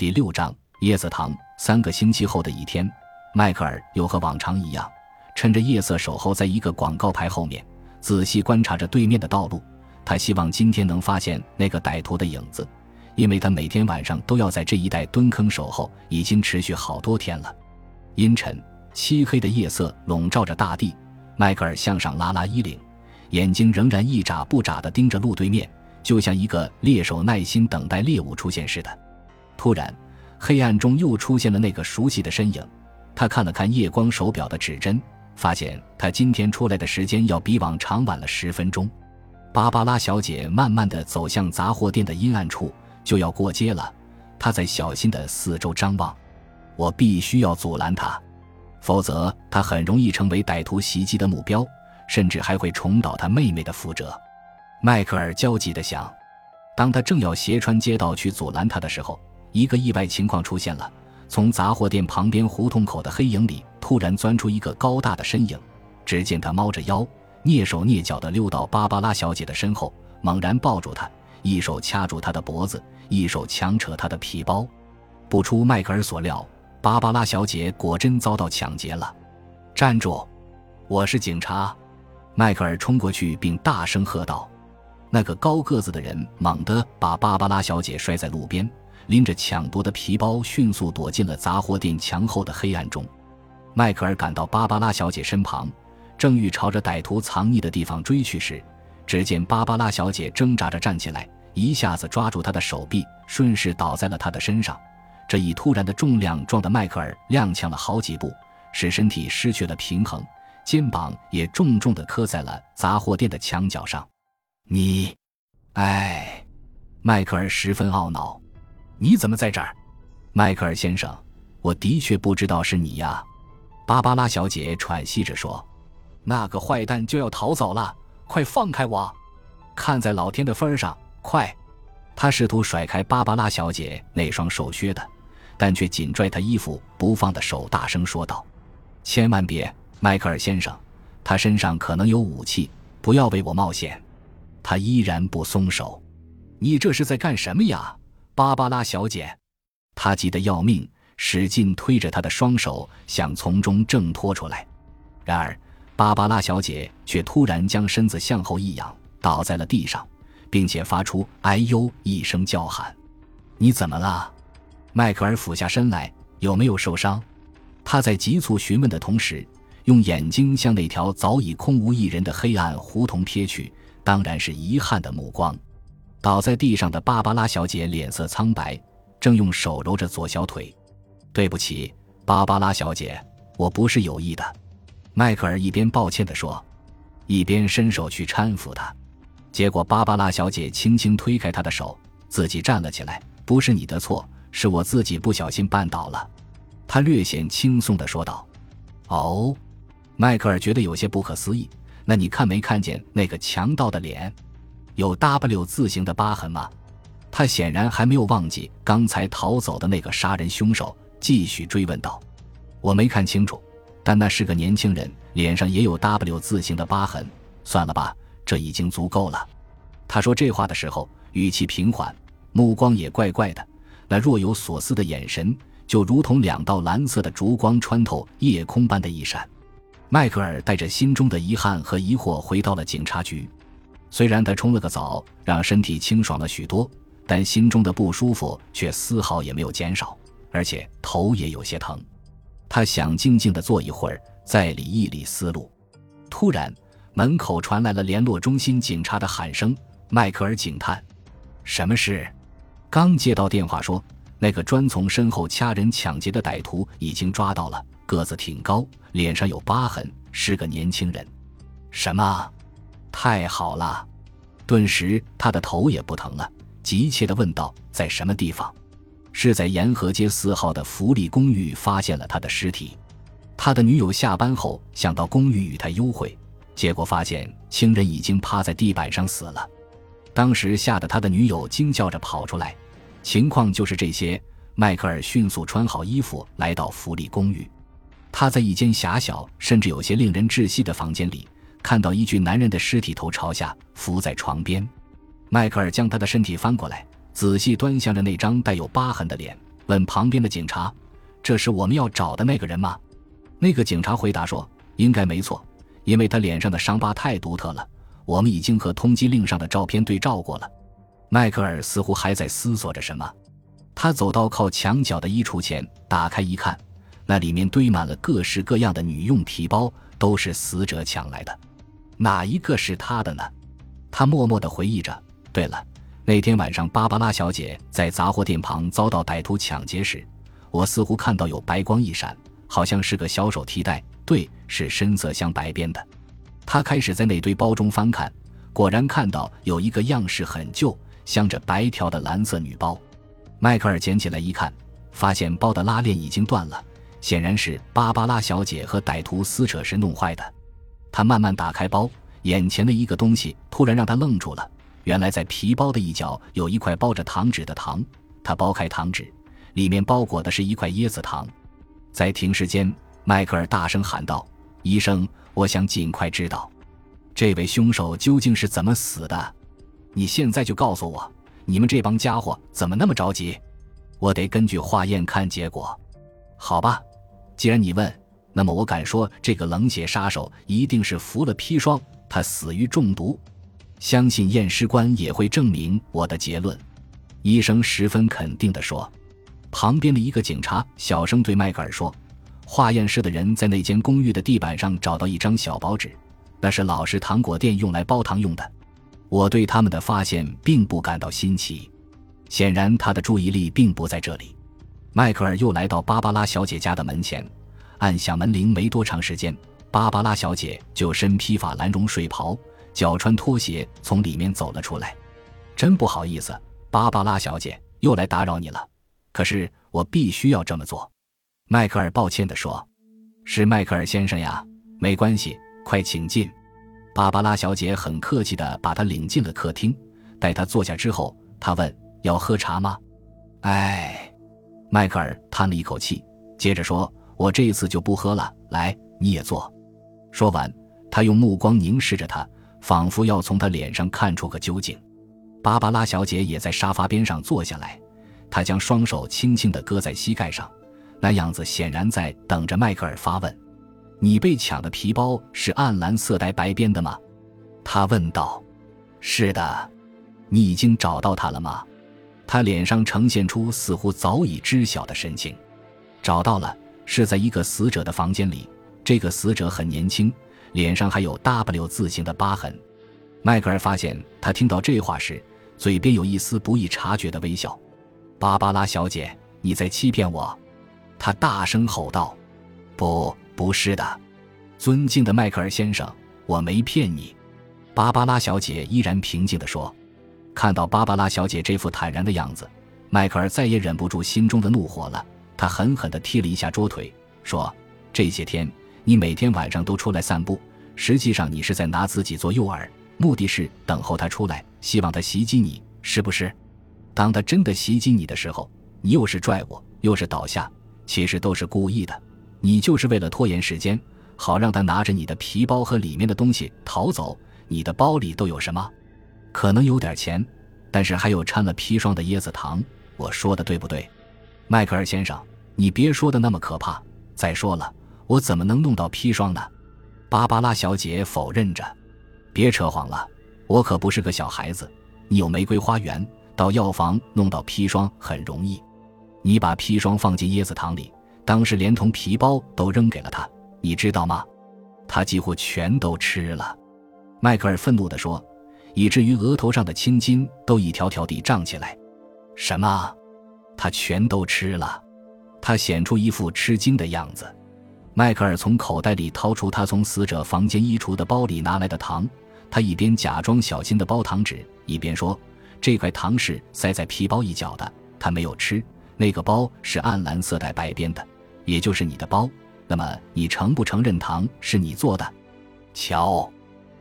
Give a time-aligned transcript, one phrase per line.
[0.00, 0.50] 第六章
[0.80, 1.30] 椰子糖。
[1.58, 2.90] 三个星期后的一天，
[3.34, 4.90] 迈克尔又和往常一样，
[5.36, 7.62] 趁着夜色守候在一个广告牌后面，
[8.00, 9.62] 仔细观察着对面的道路。
[10.02, 12.66] 他希望今天能发现那个歹徒的影子，
[13.14, 17.54] 因为他每天晚上都要在这一带蹲坑守候，已经持续好多天了。
[18.14, 18.58] 阴沉、
[18.94, 20.96] 漆黑的夜色笼罩着大地。
[21.36, 22.80] 迈克尔向上拉拉衣领，
[23.32, 25.70] 眼睛仍然一眨不眨地盯着路对面，
[26.02, 28.98] 就像一个猎手耐心等待猎物出现似的。
[29.60, 29.94] 突然。
[30.38, 32.66] 黑暗中又出现了那个熟悉的身影，
[33.14, 34.98] 他看了看夜光手表的指针，
[35.36, 38.88] 发现他今天出来的时间要比往常晚了十分钟。
[39.52, 42.72] 芭芭拉小姐慢慢地走向杂货店的阴暗处，
[43.04, 43.92] 就要过街了。
[44.38, 46.16] 她在小心地四周张望，
[46.74, 48.18] 我必须要阻拦她，
[48.80, 51.66] 否则她很容易成为歹徒袭击的目标，
[52.08, 54.18] 甚至还会重蹈他妹妹的覆辙。
[54.80, 56.10] 迈克尔焦急地想，
[56.74, 59.20] 当他正要斜穿街道去阻拦他的时候。
[59.52, 60.90] 一个意外情况出现了，
[61.28, 65.58] 从杂货店旁边胡同口的黑影里突然钻出一个高大的身影。
[66.04, 67.06] 只见他猫着腰，
[67.44, 71.08] 蹑手蹑脚地溜到芭芭拉小姐的身后，猛然抱住她，
[71.42, 74.66] 一手掐住她的脖子，一手强扯她的皮包。
[75.28, 76.44] 不出迈克尔所料，
[76.80, 79.14] 芭芭拉小姐果真遭到抢劫了。
[79.74, 80.26] 站住！
[80.88, 81.74] 我是警察！
[82.34, 84.48] 迈克尔冲过去并大声喝道。
[85.10, 88.68] 那个高个子的人猛地把芭芭拉小姐摔在路边。
[89.06, 93.04] 拎着抢夺的皮包，迅速躲进了杂货店墙后的黑暗中。
[93.74, 95.70] 迈克尔赶到芭芭拉小姐身旁，
[96.18, 98.62] 正欲朝着歹徒藏匿的地方追去时，
[99.06, 104.78] 只见芭芭拉小姐挣扎着站起来，一下子抓住他的手臂，顺势倒在了他的身上。
[105.28, 108.32] 这一突然的重量撞得迈克尔踉跄了好几步，
[108.72, 110.24] 使身体失去了平衡，
[110.64, 114.06] 肩膀也重重地磕在了杂货店的墙角上。
[114.68, 115.14] 你，
[115.74, 116.44] 哎，
[117.02, 118.40] 迈克尔十分懊恼。
[119.02, 119.74] 你怎么在这儿，
[120.34, 121.10] 迈克尔先生？
[121.62, 123.24] 我的确不知道是你呀。
[123.86, 125.66] 芭芭拉小姐喘息着说
[126.22, 127.96] ：“那个坏蛋就要逃走了，
[128.26, 129.10] 快放开我！
[129.74, 131.50] 看在老天的份上，快！”
[132.14, 135.02] 他试图甩开芭芭拉小姐那双手靴的，
[135.56, 138.44] 但却紧拽她衣服不放的手，大声说道
[139.02, 140.78] ：“千万别，迈克尔先生，
[141.24, 142.68] 他身上可能有武器，
[143.00, 143.98] 不要为我冒险。”
[144.62, 146.02] 他依然不松手。
[146.58, 147.96] 你这是在干什么呀？
[148.40, 149.36] 芭芭拉小姐，
[149.94, 154.66] 她急得要命，使劲推着他的双手，想从中挣脱出来。
[155.26, 155.54] 然而，
[155.94, 160.08] 芭芭拉小姐却突然将身子向后一仰，倒在了地上，
[160.48, 162.96] 并且发出“哎呦”一声叫喊。
[163.60, 164.32] “你怎么了？”
[164.94, 167.22] 迈克尔俯下身来，“有没有受伤？”
[167.84, 169.46] 他在急促询问的同时，
[169.84, 173.70] 用眼睛向那条早已空无一人的黑暗胡同瞥去，
[174.02, 175.54] 当然是遗憾的目光。
[176.20, 178.78] 倒在地上的芭芭拉小姐脸色苍白，
[179.18, 180.74] 正用手揉着左小腿。
[181.32, 181.94] 对不起，
[182.24, 183.18] 芭芭拉小姐，
[183.56, 184.44] 我不是有意的。
[185.14, 186.62] 迈克尔一边抱歉地说，
[187.26, 188.94] 一边伸手去搀扶她。
[189.50, 191.98] 结果芭芭拉小姐轻轻推开他的手，
[192.28, 193.20] 自己站了起来。
[193.44, 196.30] 不是你的错，是我自己不小心绊倒了。
[196.86, 198.46] 她略显轻松地说道。
[199.08, 199.56] 哦，
[200.16, 201.68] 迈克尔觉得有些不可思议。
[202.04, 204.32] 那你看没看见那个强盗的脸？
[205.00, 206.68] 有 W 字形的疤痕吗？
[207.30, 212.20] 他显然还没有忘记刚才逃走的那个杀人凶手，继续追问道
[212.82, 213.58] ：“我没看清楚，
[214.04, 217.26] 但那是个年轻人，脸上也有 W 字形的疤痕。
[217.64, 219.48] 算了吧，这已经足够了。”
[220.06, 222.14] 他说这话的时候语气平缓，
[222.52, 223.66] 目光也怪怪的，
[224.06, 225.56] 那若有所思的眼神
[225.86, 229.48] 就如同两道蓝色的烛光穿透夜空般的一闪。
[230.10, 233.48] 迈克尔带着心中的遗憾和疑惑回到了警察局。
[234.10, 236.90] 虽然他冲了个澡，让身体清爽了许多，
[237.26, 240.16] 但心中的不舒服却丝毫也没有减少，
[240.50, 241.98] 而且头也有些疼。
[242.68, 245.70] 他想静静地坐一会儿，再理一理思路。
[246.28, 246.72] 突然，
[247.14, 249.76] 门口传来了联络中心警察的喊声。
[250.08, 251.00] 迈克尔警探
[251.62, 252.26] ：“什么事？”
[252.90, 254.02] 刚接到电话说，
[254.40, 261.24] 那个专从身后掐人抢劫的歹徒已经抓到了，个子挺高，脸上有疤痕，是个年轻人。
[261.92, 262.50] 什么？
[263.12, 264.06] 太好了！
[264.66, 266.50] 顿时他的头也不疼了，
[266.82, 268.72] 急切地问道：“在什么地方？”
[269.32, 272.96] 是在沿河街四号的福利公寓发现了他的尸体。
[273.56, 276.36] 他的女友下班后想到公寓与他幽会，
[276.74, 279.68] 结果发现情人已经趴在地板上死了。
[280.32, 282.74] 当时吓得他的女友惊叫着跑出来。
[283.22, 284.40] 情况就是这些。
[284.76, 287.68] 迈克尔迅速穿好衣服来到福利公寓。
[288.32, 291.46] 他在一间狭小甚至有些令人窒息的房间里。
[291.82, 294.86] 看到一具男人的尸体头朝下伏在床边，
[295.48, 299.56] 迈克尔将他的身体翻过来，仔细端详着那张带有疤痕的脸，
[299.86, 300.92] 问旁边的警察
[301.42, 302.96] ：“这是我们要找的那个人吗？”
[303.58, 305.64] 那个警察回答说：“应该没错，
[306.04, 307.86] 因为他脸上的伤疤太独特了。
[308.24, 310.70] 我们已经和通缉令上的照片对照过了。”
[311.28, 313.28] 迈克尔似乎还在思索着什么。
[313.94, 316.78] 他走到靠墙角的衣橱前，打开一看，
[317.26, 321.58] 那里面堆满了各式各样的女用皮包，都是死者抢来的。
[322.22, 323.42] 哪一个是他的呢？
[324.10, 325.22] 他默默地回忆着。
[325.52, 325.82] 对了，
[326.22, 330.22] 那天晚上芭芭拉小姐在杂货店旁遭到歹徒抢劫时，
[330.70, 332.36] 我似乎看到有白光一闪，
[332.66, 334.04] 好像是个小手提袋。
[334.26, 336.06] 对，是深色镶白边的。
[336.66, 338.30] 他开始在那堆包中翻看，
[338.74, 343.00] 果然看到有一个样式很旧、镶着白条的蓝色女包。
[343.60, 344.70] 迈克尔捡起来一看，
[345.10, 346.84] 发现包的拉链已经断了，
[347.22, 350.44] 显然是芭芭拉小姐和歹徒撕扯时弄坏的。
[351.12, 352.08] 他慢慢打开包，
[352.42, 354.70] 眼前的一个东西突然让他愣住了。
[355.04, 358.04] 原来在皮包的一角有一块包着糖纸的糖。
[358.42, 359.32] 他剥开糖纸，
[359.74, 361.46] 里面包裹的是一块椰子糖。
[362.12, 362.92] 在停尸间，
[363.24, 364.46] 迈克尔大声喊道
[364.82, 366.70] ：“医生，我想尽快知道，
[367.34, 369.54] 这位凶手究竟是怎么死的。
[370.12, 371.30] 你现在就告诉我。”
[371.66, 373.56] 你们这帮家伙怎么那么着急？
[374.18, 375.96] 我得根据化验看结果。
[376.56, 377.00] 好吧，
[377.56, 378.19] 既然你问，
[378.52, 383.38] 那么我敢说，这个冷血杀手一定是服了砒霜，他死于中毒。
[383.98, 386.78] 相信验尸官也会证明我的结论。
[387.42, 389.10] 医生十分肯定地说。
[389.70, 392.12] 旁边的一个警察小声对迈克尔说
[392.66, 396.10] ：“化验室的人在那间公寓的地板上找到一张小薄纸，
[396.60, 398.72] 那是老式糖果店用来包糖用的。”
[399.30, 401.88] 我对他们的发现并不感到新奇，
[402.48, 404.56] 显然他的注意力并不在这里。
[405.12, 407.48] 迈克尔又来到芭芭拉小姐家的门前，
[408.00, 409.56] 按响门铃没多长时间，
[409.90, 412.58] 芭芭拉小姐就身披法兰绒睡袍，
[412.92, 415.14] 脚穿拖鞋从里面走了出来。
[415.76, 416.58] 真不好意思，
[416.90, 418.86] 芭芭拉小姐又来打扰你了，
[419.32, 421.10] 可是我必须要这么做。
[421.68, 422.86] 迈克尔抱歉地说
[423.44, 424.64] ：“是迈克尔先生呀，
[424.98, 426.50] 没关系，快请进。”
[427.14, 429.94] 芭芭拉小姐很客气地把他领进了客厅，
[430.38, 432.96] 待他坐下之后，他问：“要喝茶吗？”
[433.62, 434.32] 哎，
[434.90, 436.24] 迈克尔叹了一口气，
[436.56, 438.52] 接着说：“我这次就不喝了。
[438.68, 439.72] 来，你也坐。”
[440.30, 440.70] 说完，
[441.10, 442.46] 他用目光凝视着他，
[442.82, 445.00] 仿佛要从他脸上看出个究竟。
[445.62, 447.98] 芭芭拉小姐也在沙发边上坐下来，
[448.50, 450.70] 她将双手轻轻地搁在膝盖上，
[451.18, 453.58] 那样子显然在等着迈克尔发问。
[454.18, 457.18] 你被抢的皮包是暗蓝色带白边的吗？
[457.82, 458.62] 他问道。
[459.18, 459.90] 是的。
[460.50, 461.82] 你已经找到它了吗？
[462.46, 465.56] 他脸上呈现出似乎早已知晓的神情。
[466.22, 466.76] 找到了，
[467.10, 468.68] 是在一个死者的房间里。
[469.02, 470.32] 这个死者很年轻，
[470.74, 472.78] 脸上还有 W 字形的疤痕。
[473.42, 475.42] 迈克尔发现他听到这话时，
[475.76, 477.76] 嘴边有一丝不易察觉的微笑。
[478.38, 480.56] 芭芭拉小姐，你在欺骗我！
[481.18, 482.36] 他大声吼道。
[482.96, 483.36] 不。
[483.56, 484.20] 不是的，
[484.78, 486.10] 尊敬的迈克尔先生，
[486.46, 487.36] 我没骗你。”
[487.92, 489.94] 芭芭拉小姐依然平静地说。
[490.54, 492.66] 看到芭芭拉小姐这副坦然的样子，
[493.10, 495.22] 迈克尔再也忍不住心中的怒火了。
[495.60, 497.12] 他狠狠地踢了一下桌腿，
[497.42, 497.70] 说
[498.14, 498.66] ：“这些天
[499.04, 500.58] 你每天晚上都出来散步，
[500.96, 506.50] 实际上你是在拿自己做诱饵，目的是等候他出来，希望他袭击你，是不是？
[507.12, 508.70] 当他真的袭击你的时候，
[509.02, 510.66] 你又是拽我，又是倒下，
[511.04, 512.22] 其实都是故意的。”
[512.62, 514.00] 你就是为了拖延时间，
[514.36, 517.38] 好让他拿着你的皮包和里面的东西逃走。
[517.68, 518.90] 你的包里都有什么？
[519.52, 520.42] 可能有点钱，
[520.90, 522.82] 但是还有掺了砒霜的椰子糖。
[523.18, 524.08] 我说的对不对，
[524.66, 525.38] 迈克尔先生？
[525.80, 527.02] 你别说的那么可怕。
[527.34, 527.90] 再说了，
[528.26, 529.62] 我怎么能弄到砒霜呢？
[530.28, 531.82] 芭芭拉小姐否认着。
[532.52, 533.26] 别扯谎了，
[533.66, 534.90] 我可不是个小孩子。
[535.26, 538.78] 你有玫瑰花园，到药房弄到砒霜很容易。
[539.40, 541.10] 你把砒霜放进椰子糖里。
[541.46, 543.48] 当时连同皮包都扔给了他，
[543.80, 544.44] 你知道吗？
[545.08, 546.76] 他几乎全都吃了。
[547.40, 548.44] 迈克尔愤怒地说，
[548.94, 551.96] 以至于额头上的青筋都一条条地胀起来。
[552.54, 553.10] 什么？
[553.78, 555.02] 他全都吃了？
[555.60, 557.46] 他显出一副吃惊的样子。
[558.14, 562.28] 迈克尔从口袋里掏出他从死者房间衣橱的包里拿来的糖，
[562.70, 565.38] 他一边假装小心地包糖纸，一边说
[565.80, 568.82] ：“这块糖是塞在皮包一角的，他没有吃。
[569.16, 571.24] 那个包是暗蓝色带白边的。”
[571.66, 572.50] 也就是你的包，
[572.88, 575.32] 那么你承不承认糖是你做的？
[575.94, 576.50] 瞧，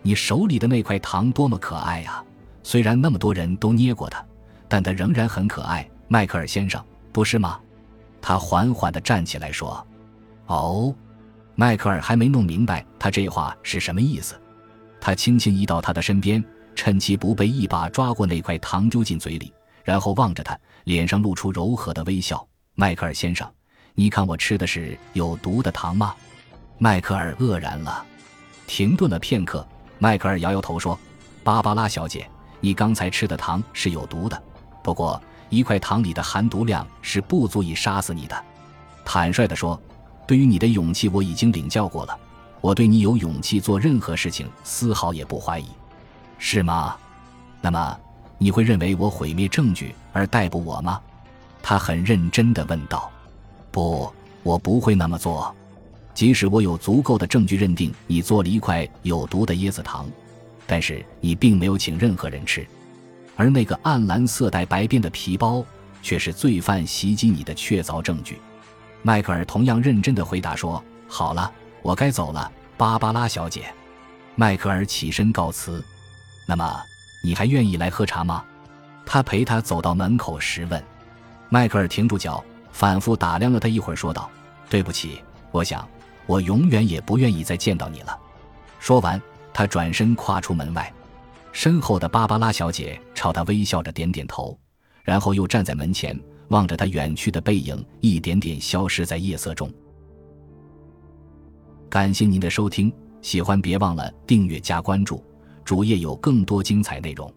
[0.00, 2.24] 你手里的那块糖多么可爱呀！
[2.62, 4.24] 虽然那么多人都捏过它，
[4.68, 6.82] 但它仍然很可爱，迈克尔先生，
[7.12, 7.60] 不是吗？
[8.26, 9.86] 他缓缓地站起来说
[10.48, 10.94] ：“哦。”
[11.56, 14.40] 迈克尔还没弄明白他这话是什么意思，
[14.98, 16.42] 他轻轻移到他的身边，
[16.74, 19.52] 趁其不备，一把抓过那块糖丢进嘴里，
[19.84, 22.44] 然后望着他，脸上露出柔和的微笑。
[22.74, 23.46] 迈克尔先生，
[23.94, 26.14] 你看我吃的是有毒的糖吗？”
[26.78, 28.02] 迈克尔愕然了，
[28.66, 30.98] 停顿了片刻，迈克尔摇摇头说
[31.44, 32.26] ：“芭芭拉小姐，
[32.58, 34.42] 你刚才吃的糖是有毒的，
[34.82, 38.44] 不过一块糖里的含毒量是不足以杀死你的。
[39.04, 39.80] 坦率地说，
[40.26, 42.18] 对于你的勇气，我已经领教过了。
[42.60, 45.66] 我对你有勇气做任何事情丝毫也不怀疑，
[46.38, 46.96] 是吗？
[47.60, 47.98] 那么
[48.38, 51.00] 你会认为我毁灭证据而逮捕我吗？”
[51.62, 53.10] 他很认真地问道。
[53.70, 55.54] “不，我不会那么做。”
[56.14, 60.08] 即使我有足够的证据认定你做了一块有毒的椰子糖，
[60.64, 62.64] 但是你并没有请任何人吃，
[63.36, 65.64] 而那个暗蓝色带白边的皮包
[66.02, 68.40] 却是罪犯袭击你的确凿证据。
[69.02, 71.50] 迈克尔同样认真地回答说：“好了，
[71.82, 73.72] 我该走了，芭芭拉小姐。”
[74.36, 75.84] 迈克尔起身告辞。
[76.46, 76.82] 那么，
[77.22, 78.44] 你还愿意来喝茶吗？
[79.06, 80.82] 他陪他走到门口时问。
[81.48, 84.30] 迈克尔停住脚，反复打量了他一会儿，说道
[84.68, 85.86] ：“对不起，我想。”
[86.26, 88.18] 我永远也不愿意再见到你了。
[88.80, 89.20] 说完，
[89.52, 90.90] 他转身跨出门外，
[91.54, 94.58] 身后的芭芭拉小姐朝他微笑着点点头，
[95.04, 96.18] 然后又站在门前，
[96.48, 99.72] 望着他远去的背影，一点点消失在夜色中。
[101.88, 102.92] 感谢您的收听，
[103.22, 105.24] 喜欢别忘了订阅加关注，
[105.64, 107.32] 主页有更多精彩内容。